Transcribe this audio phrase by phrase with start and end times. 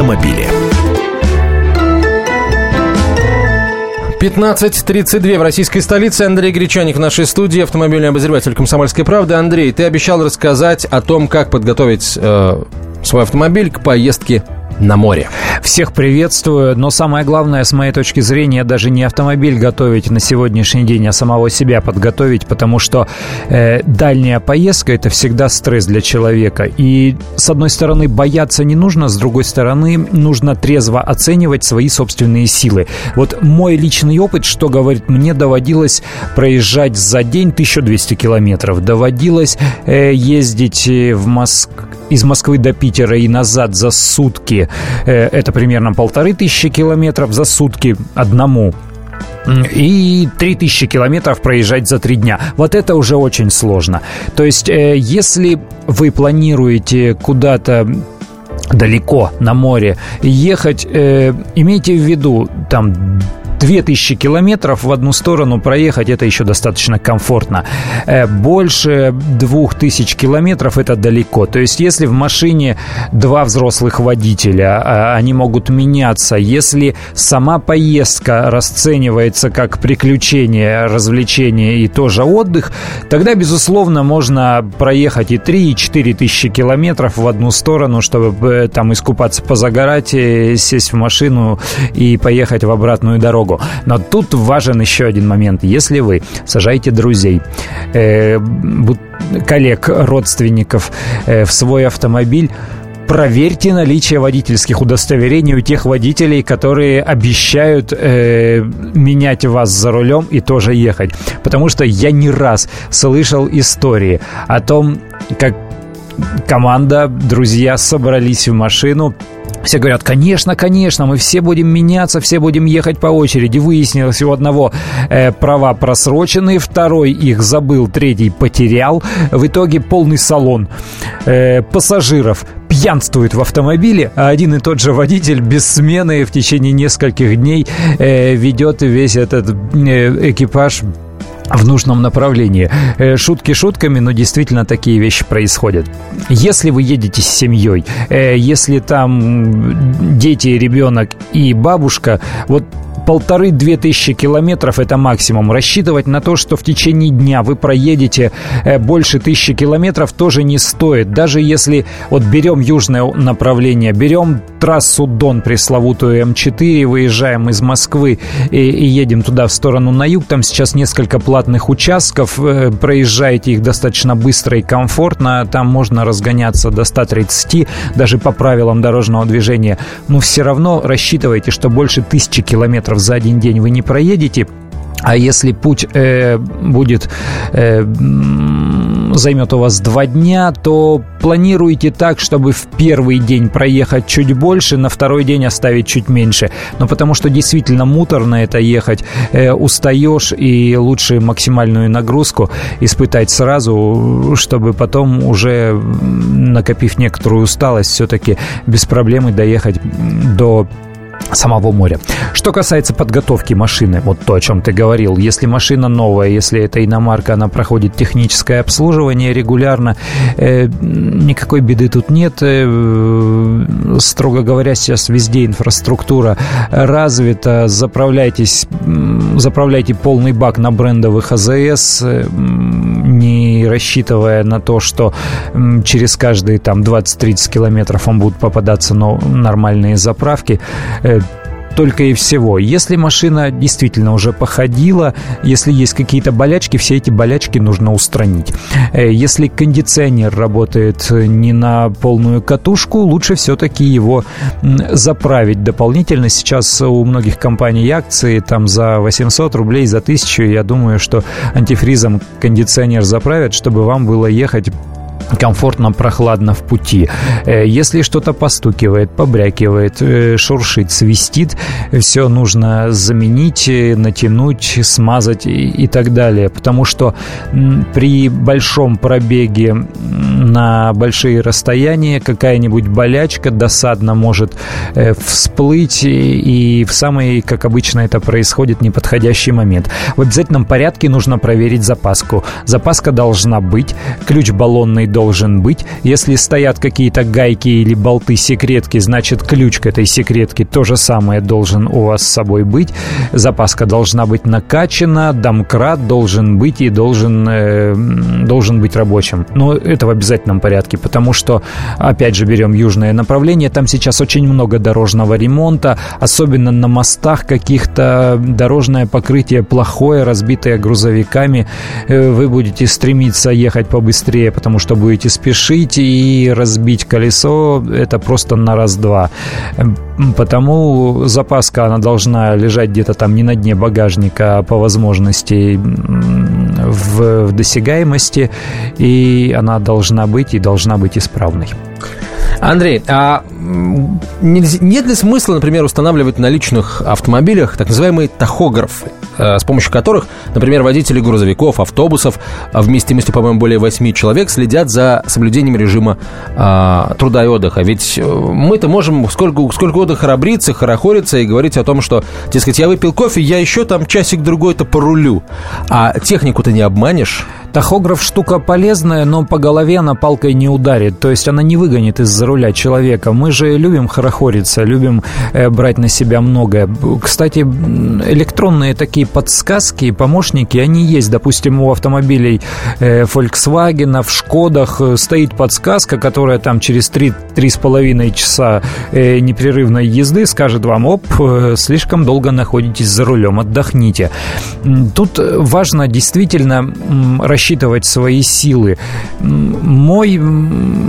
[0.00, 0.46] автомобиле.
[4.18, 6.22] 15.32 в российской столице.
[6.22, 9.34] Андрей Гречаник в нашей студии, автомобильный обозреватель «Комсомольской правды».
[9.34, 12.62] Андрей, ты обещал рассказать о том, как подготовить э,
[13.02, 14.42] свой автомобиль к поездке
[14.80, 15.28] на море.
[15.62, 20.84] Всех приветствую, но самое главное, с моей точки зрения, даже не автомобиль готовить на сегодняшний
[20.84, 23.06] день, а самого себя подготовить, потому что
[23.48, 26.64] э, дальняя поездка– это всегда стресс для человека.
[26.64, 32.46] И, с одной стороны, бояться не нужно, с другой стороны, нужно трезво оценивать свои собственные
[32.46, 32.86] силы.
[33.16, 36.02] Вот мой личный опыт, что говорит, мне доводилось
[36.34, 41.70] проезжать за день 1200 километров, доводилось э, ездить в Моск...
[42.10, 44.68] из Москвы до Питера и назад за сутки
[45.06, 48.72] Э, это примерно полторы тысячи километров за сутки одному
[49.74, 52.38] и 3000 километров проезжать за три дня.
[52.56, 54.02] Вот это уже очень сложно.
[54.36, 57.86] То есть, э, если вы планируете куда-то
[58.70, 63.20] далеко на море ехать, э, имейте в виду, там
[63.60, 67.64] 2000 километров в одну сторону проехать, это еще достаточно комфортно.
[68.06, 71.46] Э, больше 2000 километров это далеко.
[71.46, 72.76] То есть, если в машине
[73.12, 76.36] два взрослых водителя, а, они могут меняться.
[76.36, 82.72] Если сама поездка расценивается как приключение, развлечение и тоже отдых,
[83.10, 88.68] тогда, безусловно, можно проехать и 3, и 4 тысячи километров в одну сторону, чтобы э,
[88.68, 91.58] там искупаться, позагорать, э, сесть в машину
[91.92, 93.60] и поехать в обратную дорогу дорогу.
[93.86, 95.64] Но тут важен еще один момент.
[95.64, 97.40] Если вы сажаете друзей,
[97.94, 98.38] э,
[99.46, 100.90] коллег, родственников
[101.26, 102.50] э, в свой автомобиль,
[103.06, 108.62] проверьте наличие водительских удостоверений у тех водителей, которые обещают э,
[108.94, 111.10] менять вас за рулем и тоже ехать.
[111.42, 115.00] Потому что я не раз слышал истории о том,
[115.38, 115.54] как
[116.46, 119.14] команда, друзья собрались в машину,
[119.62, 123.58] все говорят, конечно, конечно, мы все будем меняться, все будем ехать по очереди.
[123.58, 124.72] Выяснилось у одного
[125.08, 129.02] э, права просроченные, второй их забыл, третий потерял.
[129.30, 130.68] В итоге полный салон
[131.26, 136.72] э, пассажиров пьянствует в автомобиле, а один и тот же водитель без смены в течение
[136.72, 137.66] нескольких дней
[137.98, 140.82] э, ведет весь этот э, экипаж
[141.50, 142.70] в нужном направлении.
[142.98, 145.86] Э, шутки шутками, но действительно такие вещи происходят.
[146.28, 152.64] Если вы едете с семьей, э, если там дети, ребенок и бабушка, вот
[153.06, 155.52] полторы-две тысячи километров это максимум.
[155.52, 158.32] Рассчитывать на то, что в течение дня вы проедете
[158.64, 161.12] э, больше тысячи километров тоже не стоит.
[161.12, 168.18] Даже если вот берем южное направление, берем трассу Дон, пресловутую М4, выезжаем из Москвы
[168.50, 173.52] и, и едем туда в сторону на юг, там сейчас несколько платных участков, э, проезжаете
[173.52, 179.78] их достаточно быстро и комфортно, там можно разгоняться до 130, даже по правилам дорожного движения,
[180.08, 184.46] но все равно рассчитывайте, что больше тысячи километров километров за один день вы не проедете.
[185.02, 187.08] А если путь э, будет
[187.52, 187.82] э,
[189.14, 194.76] займет у вас два дня, то планируйте так, чтобы в первый день проехать чуть больше,
[194.76, 196.50] на второй день оставить чуть меньше.
[196.78, 199.02] Но потому что действительно муторно это ехать,
[199.32, 202.50] э, устаешь и лучше максимальную нагрузку
[202.80, 208.36] испытать сразу, чтобы потом уже накопив некоторую усталость, все-таки
[208.66, 209.80] без проблем доехать
[210.36, 210.66] до
[211.32, 211.98] самого моря.
[212.32, 216.84] Что касается подготовки машины, вот то, о чем ты говорил, если машина новая, если это
[216.84, 219.96] иномарка, она проходит техническое обслуживание регулярно,
[220.36, 222.34] э, никакой беды тут нет.
[222.40, 223.66] Э,
[223.98, 226.36] строго говоря, сейчас везде инфраструктура
[226.70, 228.66] развита, заправляйтесь,
[229.36, 232.24] заправляйте полный бак на брендовых АЗС, э,
[233.20, 235.12] не рассчитывая на то, что
[235.84, 240.60] через каждые там 20-30 километров вам будут попадаться но нормальные заправки.
[241.80, 242.58] Только и всего.
[242.58, 248.52] Если машина действительно уже походила, если есть какие-то болячки, все эти болячки нужно устранить.
[248.92, 254.26] Э, если кондиционер работает не на полную катушку, лучше все-таки его
[254.90, 256.28] заправить дополнительно.
[256.28, 260.42] Сейчас у многих компаний акции там за 800 рублей, за 1000.
[260.42, 261.24] Я думаю, что
[261.54, 264.68] антифризом кондиционер заправят, чтобы вам было ехать
[265.38, 267.08] комфортно, прохладно в пути.
[267.46, 271.56] Э, если что-то постукивает, побрякивает, э, шуршит, свистит,
[272.00, 276.48] все нужно заменить, э, натянуть, смазать и так далее.
[276.48, 277.14] Потому что
[277.94, 284.56] при большом пробеге на большие расстояния какая-нибудь болячка досадно может
[285.18, 289.90] всплыть и в самый, как обычно это происходит, неподходящий момент.
[290.16, 292.44] В обязательном порядке нужно проверить запаску.
[292.66, 293.94] Запаска должна быть,
[294.26, 295.84] ключ баллонный должен должен быть.
[296.02, 301.42] Если стоят какие-то гайки или болты секретки, значит ключ к этой секретке то же самое
[301.42, 302.88] должен у вас с собой быть.
[303.32, 307.94] Запаска должна быть накачана, домкрат должен быть и должен, э,
[308.46, 309.44] должен быть рабочим.
[309.54, 311.62] Но это в обязательном порядке, потому что,
[311.98, 318.40] опять же, берем южное направление, там сейчас очень много дорожного ремонта, особенно на мостах каких-то
[318.42, 321.66] дорожное покрытие плохое, разбитое грузовиками.
[322.08, 327.82] Э, вы будете стремиться ехать побыстрее, потому что будете спешить и разбить колесо.
[327.92, 329.30] Это просто на раз-два.
[330.36, 337.46] Потому запаска, она должна лежать где-то там не на дне багажника, а по возможности в,
[337.46, 338.50] в досягаемости,
[338.98, 341.66] и она должна быть и должна быть исправной.
[342.60, 343.42] Андрей, а
[344.42, 350.26] нет ли смысла, например, устанавливать на личных автомобилях так называемые тахографы, э, с помощью которых,
[350.54, 352.38] например, водители грузовиков, автобусов
[352.72, 356.18] а вместимостью, по-моему, более 8 человек следят за соблюдением режима
[356.56, 357.82] а, труда и отдыха?
[357.82, 362.22] Ведь э, мы-то можем сколько, сколько угодно храбриться, хорохориться и говорить о том, что,
[362.52, 365.42] дескать, я выпил кофе, я еще там часик-другой-то порулю.
[365.88, 367.46] А технику-то не обманешь.
[367.72, 372.18] Тахограф штука полезная, но по голове она палкой не ударит, то есть она не выгонит
[372.18, 373.32] из-за руля человека.
[373.32, 375.22] Мы же любим хорохориться, любим
[375.52, 376.88] э, брать на себя многое.
[377.22, 381.30] Кстати, электронные такие подсказки, помощники, они есть.
[381.30, 382.60] Допустим, у автомобилей
[382.98, 388.82] э, Volkswagen, в Шкодах э, стоит подсказка, которая там через 3-3,5 часа
[389.12, 394.30] э, непрерывной езды скажет вам, оп, э, слишком долго находитесь за рулем, отдохните.
[395.14, 396.92] Тут важно действительно
[397.38, 397.59] рассчитывать
[398.04, 398.98] свои силы.
[399.40, 400.40] Мой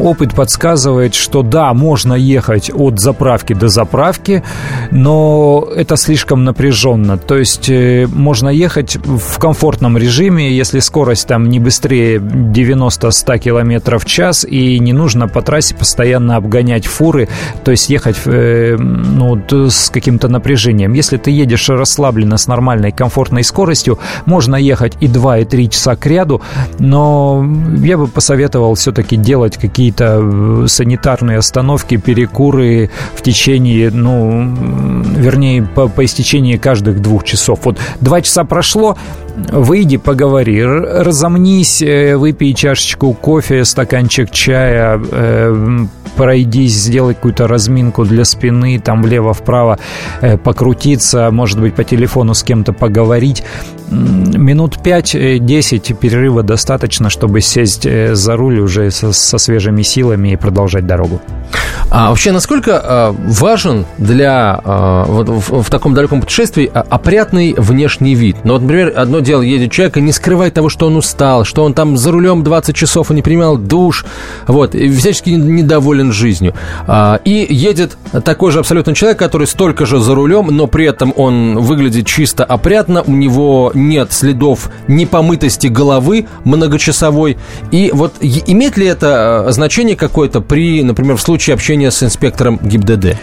[0.00, 4.42] опыт подсказывает, что да, можно ехать от заправки до заправки,
[4.90, 7.18] но это слишком напряженно.
[7.18, 13.98] То есть э, можно ехать в комфортном режиме, если скорость там не быстрее 90-100 км
[13.98, 17.28] в час, и не нужно по трассе постоянно обгонять фуры,
[17.64, 20.92] то есть ехать э, ну, с каким-то напряжением.
[20.92, 25.96] Если ты едешь расслабленно, с нормальной, комфортной скоростью, можно ехать и 2, и 3 часа
[25.96, 26.42] к ряду, году,
[26.78, 27.44] но
[27.78, 34.54] я бы посоветовал все-таки делать какие-то э, санитарные остановки, перекуры в течение, ну,
[35.16, 37.60] вернее, по, по истечении каждых двух часов.
[37.64, 38.96] Вот два часа прошло,
[39.50, 45.86] выйди, поговори, разомнись, э, выпей чашечку кофе, стаканчик чая, э,
[46.16, 49.78] пройдись, сделай какую-то разминку для спины, там влево-вправо
[50.44, 53.42] покрутиться, может быть, по телефону с кем-то поговорить
[53.92, 60.36] минут 5-10 перерыва достаточно, чтобы сесть э, за руль уже со, со свежими силами и
[60.36, 61.20] продолжать дорогу.
[61.94, 67.52] А вообще, насколько а, важен для а, вот, в, в таком далеком путешествии а, опрятный
[67.52, 68.36] внешний вид?
[68.44, 71.62] Ну, вот, например, одно дело, едет человек и не скрывает того, что он устал, что
[71.64, 74.06] он там за рулем 20 часов и не принимал душ,
[74.46, 76.54] вот, и всячески недоволен жизнью.
[76.86, 81.12] А, и едет такой же абсолютно человек, который столько же за рулем, но при этом
[81.14, 87.36] он выглядит чисто опрятно, у него нет следов непомытости головы многочасовой.
[87.70, 93.16] И вот имеет ли это значение какое-то при, например, в случае общения с инспектором ГИБДД?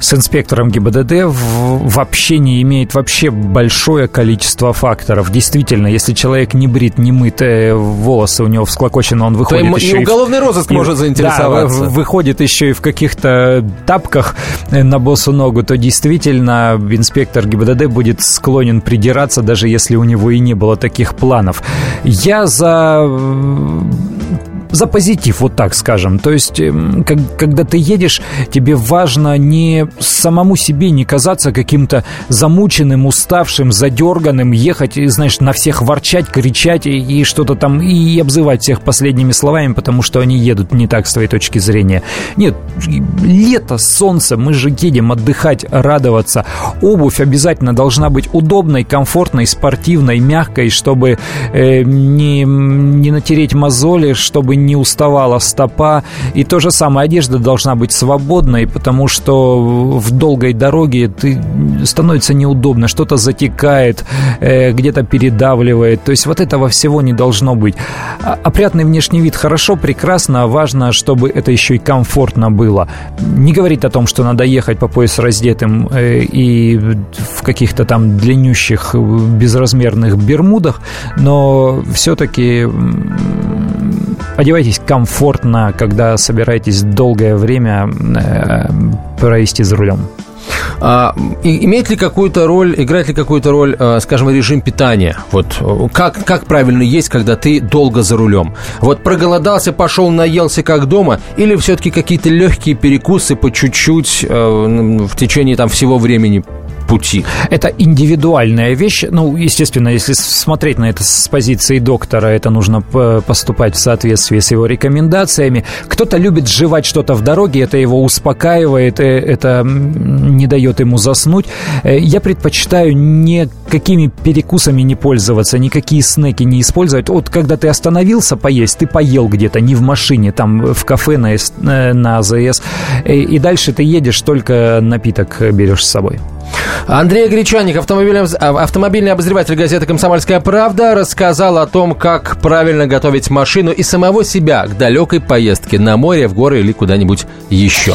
[0.00, 5.30] С инспектором ГИБДД в, в общении имеет вообще большое количество факторов.
[5.30, 9.76] Действительно, если человек не брит, не мыт, э, волосы у него всклокочены, он выходит То
[9.76, 11.80] еще и уголовный розыск и, может заинтересоваться.
[11.80, 14.36] Да, выходит еще и в каких-то тапках
[14.70, 20.30] э, на босу ногу, то действительно инспектор ГИБДД будет склонен придираться, даже если у него
[20.30, 21.62] и не было таких планов.
[22.04, 23.08] Я за
[24.76, 26.18] за позитив, вот так скажем.
[26.18, 32.04] То есть, эм, как, когда ты едешь, тебе важно не самому себе не казаться каким-то
[32.28, 38.20] замученным, уставшим, задерганным, ехать, и, знаешь, на всех ворчать, кричать и, и что-то там, и
[38.20, 42.02] обзывать всех последними словами, потому что они едут не так с твоей точки зрения.
[42.36, 42.54] Нет,
[43.22, 46.44] лето, солнце, мы же едем отдыхать, радоваться.
[46.82, 51.18] Обувь обязательно должна быть удобной, комфортной, спортивной, мягкой, чтобы
[51.52, 56.02] э, не, не натереть мозоли, чтобы не уставала стопа.
[56.34, 59.60] И то же самое, одежда должна быть свободной, потому что
[59.98, 61.40] в долгой дороге ты
[61.84, 64.04] становится неудобно, что-то затекает,
[64.40, 66.02] э, где-то передавливает.
[66.04, 67.76] То есть вот этого всего не должно быть.
[68.22, 72.88] А, опрятный внешний вид хорошо, прекрасно, важно, чтобы это еще и комфортно было.
[73.20, 78.16] Не говорить о том, что надо ехать по пояс раздетым э, и в каких-то там
[78.16, 80.80] длиннющих безразмерных бермудах,
[81.16, 82.66] но все-таки
[84.36, 88.68] Одевайтесь комфортно, когда собираетесь долгое время э,
[89.18, 90.00] провести за рулем.
[90.80, 95.16] А, имеет ли какую-то роль, играет ли какую-то роль, а, скажем, режим питания?
[95.32, 95.62] Вот
[95.92, 98.54] как, как правильно есть, когда ты долго за рулем?
[98.80, 105.16] Вот проголодался, пошел, наелся как дома, или все-таки какие-то легкие перекусы по чуть-чуть а, в
[105.16, 106.44] течение там всего времени
[106.86, 107.24] пути?
[107.50, 109.04] Это индивидуальная вещь.
[109.10, 114.50] Ну, естественно, если смотреть на это с позиции доктора, это нужно поступать в соответствии с
[114.50, 115.64] его рекомендациями.
[115.88, 121.46] Кто-то любит жевать что-то в дороге, это его успокаивает, э, это не дает ему заснуть.
[121.82, 127.08] Э, я предпочитаю никакими перекусами не пользоваться, никакие снеки не использовать.
[127.08, 131.34] Вот когда ты остановился поесть, ты поел где-то, не в машине, там в кафе на,
[131.34, 132.62] э, на АЗС,
[133.04, 136.18] и дальше ты едешь, только напиток берешь с собой.
[136.86, 143.72] Андрей Гречаник, а, автомобильный обозреватель газеты «Комсомольская правда», рассказал о том, как правильно готовить машину
[143.72, 147.94] и самого себя к далекой поездке на море, в горы или куда-нибудь еще.